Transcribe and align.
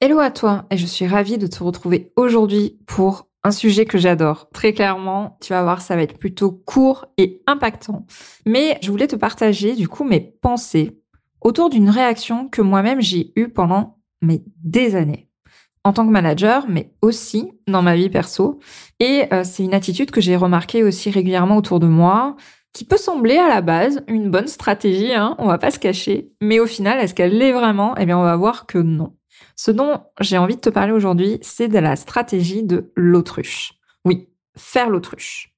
Hello 0.00 0.20
à 0.20 0.30
toi 0.30 0.64
et 0.70 0.76
je 0.76 0.86
suis 0.86 1.08
ravie 1.08 1.38
de 1.38 1.48
te 1.48 1.60
retrouver 1.60 2.12
aujourd'hui 2.14 2.78
pour 2.86 3.26
un 3.42 3.50
sujet 3.50 3.84
que 3.84 3.98
j'adore. 3.98 4.48
Très 4.50 4.72
clairement, 4.72 5.36
tu 5.40 5.52
vas 5.52 5.64
voir, 5.64 5.80
ça 5.80 5.96
va 5.96 6.02
être 6.02 6.18
plutôt 6.18 6.52
court 6.52 7.06
et 7.16 7.42
impactant. 7.48 8.06
Mais 8.46 8.78
je 8.80 8.92
voulais 8.92 9.08
te 9.08 9.16
partager 9.16 9.74
du 9.74 9.88
coup 9.88 10.04
mes 10.04 10.20
pensées 10.20 11.00
autour 11.40 11.68
d'une 11.68 11.90
réaction 11.90 12.48
que 12.48 12.62
moi-même 12.62 13.00
j'ai 13.00 13.32
eue 13.34 13.48
pendant 13.48 13.98
mes 14.22 14.44
des 14.62 14.94
années. 14.94 15.30
En 15.82 15.92
tant 15.92 16.06
que 16.06 16.12
manager, 16.12 16.66
mais 16.68 16.92
aussi 17.02 17.50
dans 17.66 17.82
ma 17.82 17.96
vie 17.96 18.08
perso. 18.08 18.60
Et 19.00 19.24
euh, 19.32 19.42
c'est 19.42 19.64
une 19.64 19.74
attitude 19.74 20.12
que 20.12 20.20
j'ai 20.20 20.36
remarquée 20.36 20.84
aussi 20.84 21.10
régulièrement 21.10 21.56
autour 21.56 21.80
de 21.80 21.88
moi, 21.88 22.36
qui 22.72 22.84
peut 22.84 22.96
sembler 22.96 23.38
à 23.38 23.48
la 23.48 23.62
base 23.62 24.04
une 24.06 24.30
bonne 24.30 24.46
stratégie, 24.46 25.12
hein, 25.12 25.34
on 25.38 25.48
va 25.48 25.58
pas 25.58 25.72
se 25.72 25.80
cacher, 25.80 26.30
mais 26.40 26.60
au 26.60 26.66
final, 26.66 27.00
est-ce 27.00 27.14
qu'elle 27.14 27.36
l'est 27.36 27.52
vraiment? 27.52 27.96
Eh 27.96 28.06
bien, 28.06 28.16
on 28.16 28.22
va 28.22 28.36
voir 28.36 28.66
que 28.66 28.78
non. 28.78 29.17
Ce 29.58 29.72
dont 29.72 30.02
j'ai 30.20 30.38
envie 30.38 30.54
de 30.54 30.60
te 30.60 30.70
parler 30.70 30.92
aujourd'hui, 30.92 31.40
c'est 31.42 31.66
de 31.66 31.80
la 31.80 31.96
stratégie 31.96 32.62
de 32.62 32.92
l'autruche. 32.94 33.72
Oui, 34.04 34.28
faire 34.56 34.88
l'autruche. 34.88 35.52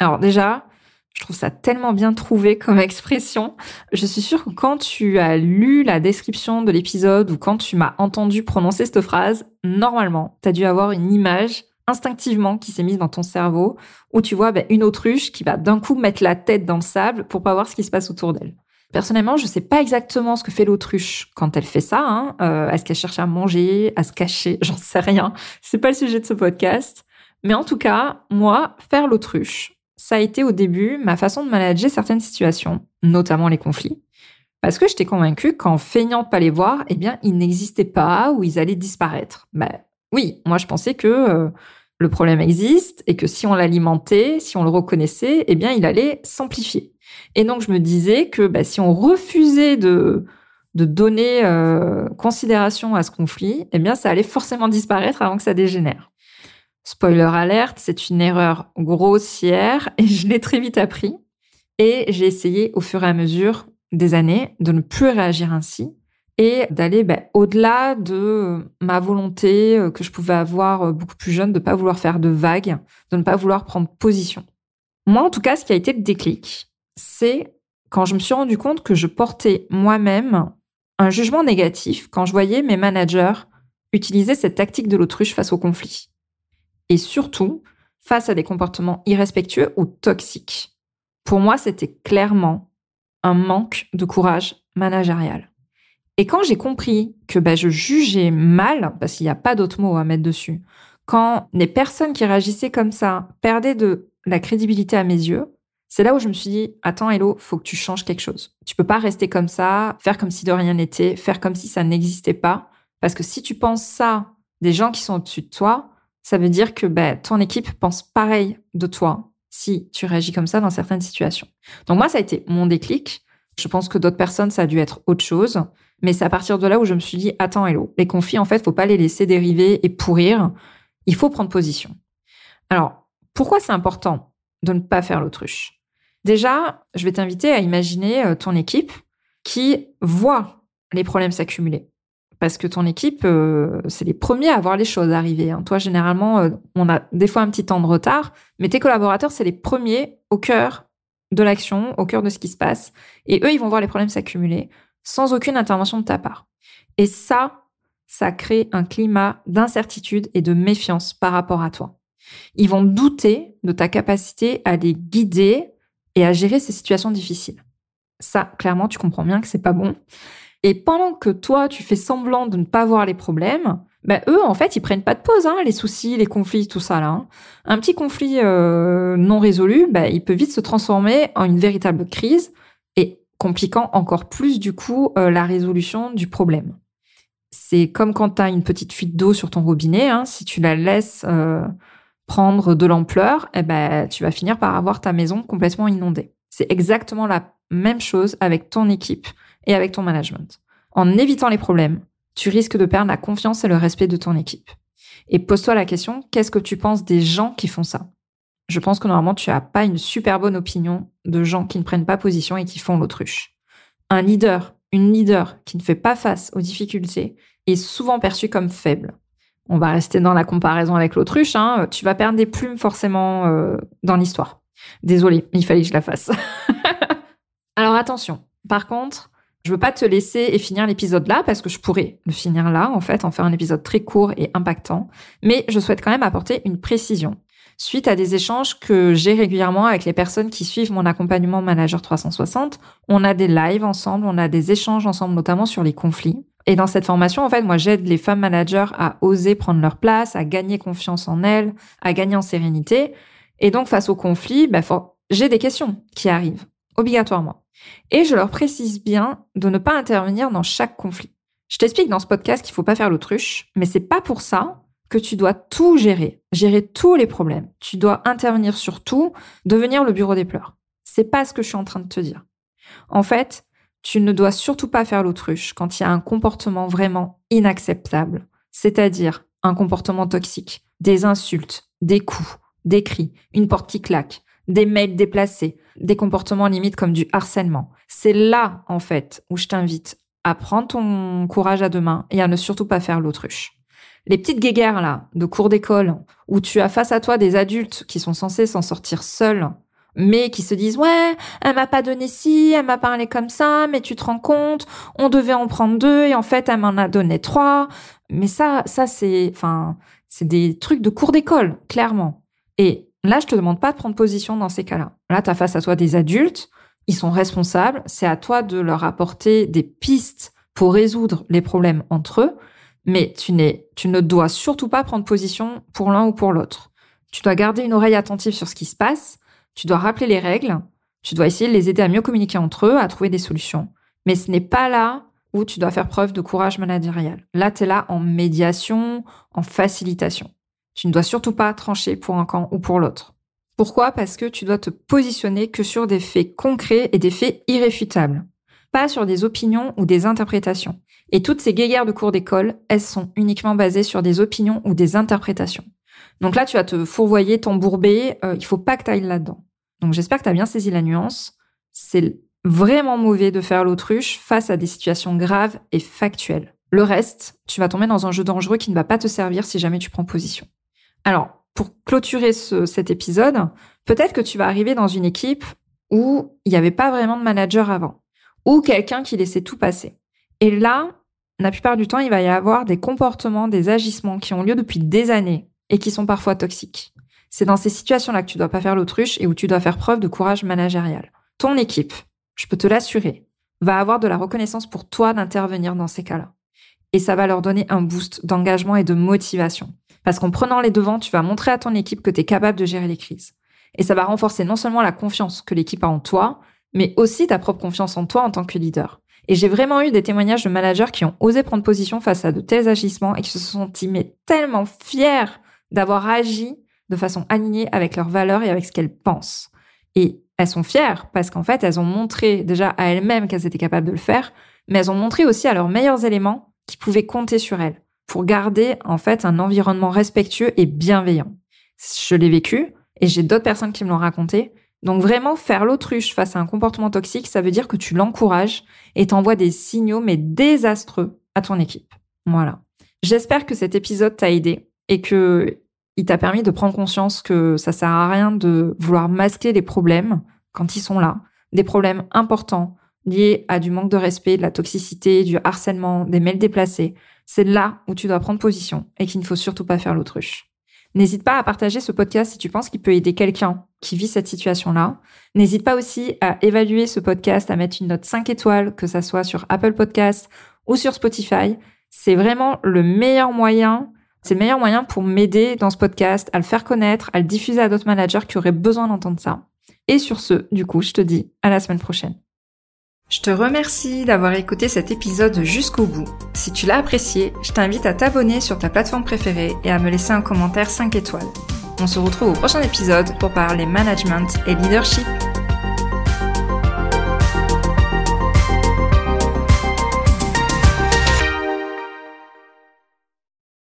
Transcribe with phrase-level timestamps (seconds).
[0.00, 0.64] Alors déjà,
[1.12, 3.54] je trouve ça tellement bien trouvé comme expression.
[3.92, 7.76] Je suis sûre que quand tu as lu la description de l'épisode ou quand tu
[7.76, 12.82] m'as entendu prononcer cette phrase, normalement, tu as dû avoir une image instinctivement qui s'est
[12.82, 13.76] mise dans ton cerveau
[14.14, 16.80] où tu vois ben, une autruche qui va d'un coup mettre la tête dans le
[16.80, 18.54] sable pour pas voir ce qui se passe autour d'elle.
[18.92, 22.04] Personnellement, je sais pas exactement ce que fait l'autruche quand elle fait ça.
[22.06, 22.36] Hein.
[22.42, 24.58] Euh, est-ce qu'elle cherche à manger, à se cacher?
[24.62, 25.32] J'en sais rien.
[25.62, 27.04] C'est pas le sujet de ce podcast.
[27.42, 31.50] Mais en tout cas, moi, faire l'autruche, ça a été au début ma façon de
[31.50, 34.02] manager certaines situations, notamment les conflits.
[34.60, 38.30] Parce que j'étais convaincue qu'en feignant de pas les voir, eh bien, ils n'existaient pas
[38.30, 39.48] ou ils allaient disparaître.
[39.52, 39.70] Ben,
[40.12, 41.48] oui, moi, je pensais que euh,
[41.98, 45.84] le problème existe et que si on l'alimentait, si on le reconnaissait, eh bien, il
[45.84, 46.91] allait s'amplifier.
[47.34, 50.24] Et donc, je me disais que bah, si on refusait de,
[50.74, 55.42] de donner euh, considération à ce conflit, eh bien, ça allait forcément disparaître avant que
[55.42, 56.10] ça dégénère.
[56.84, 61.14] Spoiler alerte, c'est une erreur grossière et je l'ai très vite appris.
[61.78, 65.94] Et j'ai essayé au fur et à mesure des années de ne plus réagir ainsi
[66.38, 71.30] et d'aller bah, au-delà de ma volonté euh, que je pouvais avoir euh, beaucoup plus
[71.32, 72.78] jeune de ne pas vouloir faire de vagues,
[73.10, 74.44] de ne pas vouloir prendre position.
[75.06, 77.54] Moi, en tout cas, ce qui a été le déclic, c'est
[77.88, 80.52] quand je me suis rendu compte que je portais moi-même
[80.98, 83.32] un jugement négatif quand je voyais mes managers
[83.92, 86.08] utiliser cette tactique de l'autruche face au conflit.
[86.88, 87.62] Et surtout,
[88.00, 90.76] face à des comportements irrespectueux ou toxiques.
[91.24, 92.70] Pour moi, c'était clairement
[93.22, 95.50] un manque de courage managérial.
[96.16, 99.80] Et quand j'ai compris que bah, je jugeais mal, parce qu'il n'y a pas d'autre
[99.80, 100.62] mot à mettre dessus,
[101.06, 105.46] quand les personnes qui réagissaient comme ça perdaient de la crédibilité à mes yeux,
[105.94, 108.56] c'est là où je me suis dit, attends, Hello, faut que tu changes quelque chose.
[108.64, 111.68] Tu peux pas rester comme ça, faire comme si de rien n'était, faire comme si
[111.68, 112.70] ça n'existait pas.
[113.02, 114.32] Parce que si tu penses ça
[114.62, 115.90] des gens qui sont au-dessus de toi,
[116.22, 120.46] ça veut dire que bah, ton équipe pense pareil de toi si tu réagis comme
[120.46, 121.46] ça dans certaines situations.
[121.86, 123.22] Donc moi, ça a été mon déclic.
[123.58, 125.62] Je pense que d'autres personnes, ça a dû être autre chose.
[126.00, 128.38] Mais c'est à partir de là où je me suis dit, attends, Hello, les conflits,
[128.38, 130.52] en fait, faut pas les laisser dériver et pourrir.
[131.04, 131.90] Il faut prendre position.
[132.70, 134.32] Alors, pourquoi c'est important
[134.62, 135.81] de ne pas faire l'autruche?
[136.24, 138.92] Déjà, je vais t'inviter à imaginer euh, ton équipe
[139.44, 140.62] qui voit
[140.92, 141.88] les problèmes s'accumuler.
[142.38, 145.50] Parce que ton équipe, euh, c'est les premiers à voir les choses arriver.
[145.50, 145.62] Hein.
[145.62, 149.30] Toi, généralement, euh, on a des fois un petit temps de retard, mais tes collaborateurs,
[149.30, 150.84] c'est les premiers au cœur
[151.30, 152.92] de l'action, au cœur de ce qui se passe.
[153.26, 154.70] Et eux, ils vont voir les problèmes s'accumuler
[155.04, 156.46] sans aucune intervention de ta part.
[156.98, 157.62] Et ça,
[158.06, 161.98] ça crée un climat d'incertitude et de méfiance par rapport à toi.
[162.54, 165.71] Ils vont douter de ta capacité à les guider
[166.14, 167.62] et à gérer ces situations difficiles.
[168.20, 169.96] Ça, clairement, tu comprends bien que c'est pas bon.
[170.62, 174.42] Et pendant que toi, tu fais semblant de ne pas voir les problèmes, ben eux,
[174.44, 177.08] en fait, ils prennent pas de pause, hein, les soucis, les conflits, tout ça là.
[177.08, 177.28] Hein.
[177.64, 182.06] Un petit conflit euh, non résolu, ben, il peut vite se transformer en une véritable
[182.06, 182.52] crise
[182.96, 186.76] et compliquant encore plus du coup euh, la résolution du problème.
[187.50, 190.60] C'est comme quand tu as une petite fuite d'eau sur ton robinet, hein, si tu
[190.60, 191.62] la laisses euh,
[192.32, 196.32] prendre de l'ampleur, eh ben, tu vas finir par avoir ta maison complètement inondée.
[196.48, 199.26] C'est exactement la même chose avec ton équipe
[199.66, 200.58] et avec ton management.
[200.92, 202.00] En évitant les problèmes,
[202.34, 204.70] tu risques de perdre la confiance et le respect de ton équipe.
[205.28, 208.08] Et pose-toi la question, qu'est-ce que tu penses des gens qui font ça?
[208.70, 211.84] Je pense que normalement, tu n'as pas une super bonne opinion de gens qui ne
[211.84, 213.58] prennent pas position et qui font l'autruche.
[214.08, 217.36] Un leader, une leader qui ne fait pas face aux difficultés
[217.66, 219.18] est souvent perçu comme faible
[219.72, 223.46] on va rester dans la comparaison avec l'autruche, hein, tu vas perdre des plumes forcément
[223.46, 224.60] euh, dans l'histoire.
[225.02, 226.30] Désolée, il fallait que je la fasse.
[227.76, 229.30] Alors attention, par contre,
[229.64, 232.68] Je veux pas te laisser et finir l'épisode là parce que je pourrais le finir
[232.70, 235.08] là, en fait, en faire un épisode très court et impactant.
[235.42, 237.36] Mais je souhaite quand même apporter une précision.
[237.78, 242.02] Suite à des échanges que j'ai régulièrement avec les personnes qui suivent mon accompagnement Manager
[242.02, 246.44] 360, on a des lives ensemble, on a des échanges ensemble, notamment sur les conflits.
[246.66, 249.96] Et dans cette formation, en fait, moi, j'aide les femmes managers à oser prendre leur
[249.96, 253.12] place, à gagner confiance en elles, à gagner en sérénité.
[253.58, 254.80] Et donc, face aux conflits, bah,
[255.30, 256.66] j'ai des questions qui arrivent,
[256.96, 257.64] obligatoirement.
[258.10, 261.32] Et je leur précise bien de ne pas intervenir dans chaque conflit.
[261.68, 264.82] Je t'explique dans ce podcast qu'il faut pas faire l'autruche, mais c'est pas pour ça
[265.08, 267.70] que tu dois tout gérer, gérer tous les problèmes.
[267.80, 269.32] Tu dois intervenir sur tout,
[269.64, 270.76] devenir le bureau des pleurs.
[271.04, 272.44] C'est pas ce que je suis en train de te dire.
[273.08, 273.64] En fait,
[274.02, 278.48] tu ne dois surtout pas faire l'autruche quand il y a un comportement vraiment inacceptable,
[278.70, 284.86] c'est-à-dire un comportement toxique, des insultes, des coups, des cris, une porte qui claque, des
[284.86, 287.90] mails déplacés, des comportements limites comme du harcèlement.
[288.08, 292.42] C'est là, en fait, où je t'invite à prendre ton courage à deux mains et
[292.42, 293.78] à ne surtout pas faire l'autruche.
[294.26, 296.16] Les petites guéguerres, là, de cours d'école,
[296.48, 299.70] où tu as face à toi des adultes qui sont censés s'en sortir seuls,
[300.14, 303.86] mais qui se disent ouais, elle m'a pas donné ci, elle m'a parlé comme ça,
[303.86, 304.86] mais tu te rends compte,
[305.18, 307.88] on devait en prendre deux et en fait elle m'en a donné trois.
[308.30, 309.96] Mais ça, ça c'est, enfin,
[310.28, 312.42] c'est des trucs de cours d'école, clairement.
[312.78, 315.12] Et là, je te demande pas de prendre position dans ces cas-là.
[315.28, 316.70] Là, tu as face à toi des adultes,
[317.06, 322.04] ils sont responsables, c'est à toi de leur apporter des pistes pour résoudre les problèmes
[322.08, 322.56] entre eux,
[323.04, 326.90] mais tu n'es, tu ne dois surtout pas prendre position pour l'un ou pour l'autre.
[327.30, 329.38] Tu dois garder une oreille attentive sur ce qui se passe
[329.74, 330.80] tu dois rappeler les règles,
[331.22, 333.88] tu dois essayer de les aider à mieux communiquer entre eux, à trouver des solutions.
[334.26, 337.46] Mais ce n'est pas là où tu dois faire preuve de courage managérial.
[337.54, 340.50] Là, tu es là en médiation, en facilitation.
[340.94, 343.34] Tu ne dois surtout pas trancher pour un camp ou pour l'autre.
[343.76, 344.12] Pourquoi?
[344.12, 348.46] Parce que tu dois te positionner que sur des faits concrets et des faits irréfutables,
[348.90, 351.00] pas sur des opinions ou des interprétations.
[351.30, 354.94] Et toutes ces guéguerres de cours d'école, elles sont uniquement basées sur des opinions ou
[354.94, 355.84] des interprétations.
[356.40, 358.38] Donc là, tu vas te fourvoyer, t'embourber.
[358.44, 359.64] Euh, il faut pas que tu ailles là-dedans.
[360.00, 361.56] Donc j'espère que tu as bien saisi la nuance.
[361.92, 366.74] C'est vraiment mauvais de faire l'autruche face à des situations graves et factuelles.
[366.90, 369.64] Le reste, tu vas tomber dans un jeu dangereux qui ne va pas te servir
[369.64, 370.66] si jamais tu prends position.
[371.24, 373.70] Alors, pour clôturer cet épisode,
[374.04, 375.64] peut-être que tu vas arriver dans une équipe
[376.10, 378.22] où il n'y avait pas vraiment de manager avant,
[378.66, 380.18] ou quelqu'un qui laissait tout passer.
[380.60, 381.10] Et là,
[381.58, 384.74] la plupart du temps, il va y avoir des comportements, des agissements qui ont lieu
[384.74, 387.14] depuis des années, et qui sont parfois toxiques.
[387.50, 389.98] C'est dans ces situations-là que tu dois pas faire l'autruche et où tu dois faire
[389.98, 391.30] preuve de courage managérial.
[391.58, 392.14] Ton équipe,
[392.56, 393.46] je peux te l'assurer,
[393.80, 396.54] va avoir de la reconnaissance pour toi d'intervenir dans ces cas-là.
[397.12, 399.94] Et ça va leur donner un boost d'engagement et de motivation.
[400.24, 402.78] Parce qu'en prenant les devants, tu vas montrer à ton équipe que tu es capable
[402.78, 403.52] de gérer les crises.
[403.98, 406.60] Et ça va renforcer non seulement la confiance que l'équipe a en toi,
[406.94, 409.20] mais aussi ta propre confiance en toi en tant que leader.
[409.48, 412.52] Et j'ai vraiment eu des témoignages de managers qui ont osé prendre position face à
[412.52, 414.10] de tels agissements et qui se sont sentis
[414.46, 415.46] tellement fiers
[415.92, 416.76] d'avoir agi
[417.08, 419.70] de façon alignée avec leurs valeurs et avec ce qu'elles pensent.
[420.14, 423.78] Et elles sont fières parce qu'en fait, elles ont montré déjà à elles-mêmes qu'elles étaient
[423.78, 424.52] capables de le faire,
[424.88, 428.44] mais elles ont montré aussi à leurs meilleurs éléments qui pouvaient compter sur elles pour
[428.44, 431.52] garder en fait un environnement respectueux et bienveillant.
[431.98, 434.72] Je l'ai vécu et j'ai d'autres personnes qui me l'ont raconté.
[435.02, 438.84] Donc vraiment faire l'autruche face à un comportement toxique, ça veut dire que tu l'encourages
[439.16, 442.14] et t'envoies des signaux mais désastreux à ton équipe.
[442.46, 442.80] Voilà.
[443.22, 445.78] J'espère que cet épisode t'a aidé et que
[446.16, 449.82] il t'a permis de prendre conscience que ça sert à rien de vouloir masquer les
[449.82, 450.40] problèmes
[450.72, 451.42] quand ils sont là,
[451.72, 456.40] des problèmes importants liés à du manque de respect, de la toxicité, du harcèlement, des
[456.40, 457.14] mails déplacés.
[457.44, 460.70] C'est là où tu dois prendre position et qu'il ne faut surtout pas faire l'autruche.
[461.14, 464.28] N'hésite pas à partager ce podcast si tu penses qu'il peut aider quelqu'un qui vit
[464.28, 465.20] cette situation-là.
[465.54, 469.20] N'hésite pas aussi à évaluer ce podcast, à mettre une note 5 étoiles, que ça
[469.20, 470.48] soit sur Apple Podcast
[470.86, 471.76] ou sur Spotify.
[472.08, 474.10] C'est vraiment le meilleur moyen
[474.42, 477.44] c'est le meilleur moyen pour m'aider dans ce podcast, à le faire connaître, à le
[477.44, 479.68] diffuser à d'autres managers qui auraient besoin d'entendre ça.
[480.08, 482.34] Et sur ce, du coup, je te dis à la semaine prochaine.
[483.28, 486.28] Je te remercie d'avoir écouté cet épisode jusqu'au bout.
[486.52, 490.10] Si tu l'as apprécié, je t'invite à t'abonner sur ta plateforme préférée et à me
[490.10, 491.48] laisser un commentaire 5 étoiles.
[492.00, 495.24] On se retrouve au prochain épisode pour parler management et leadership.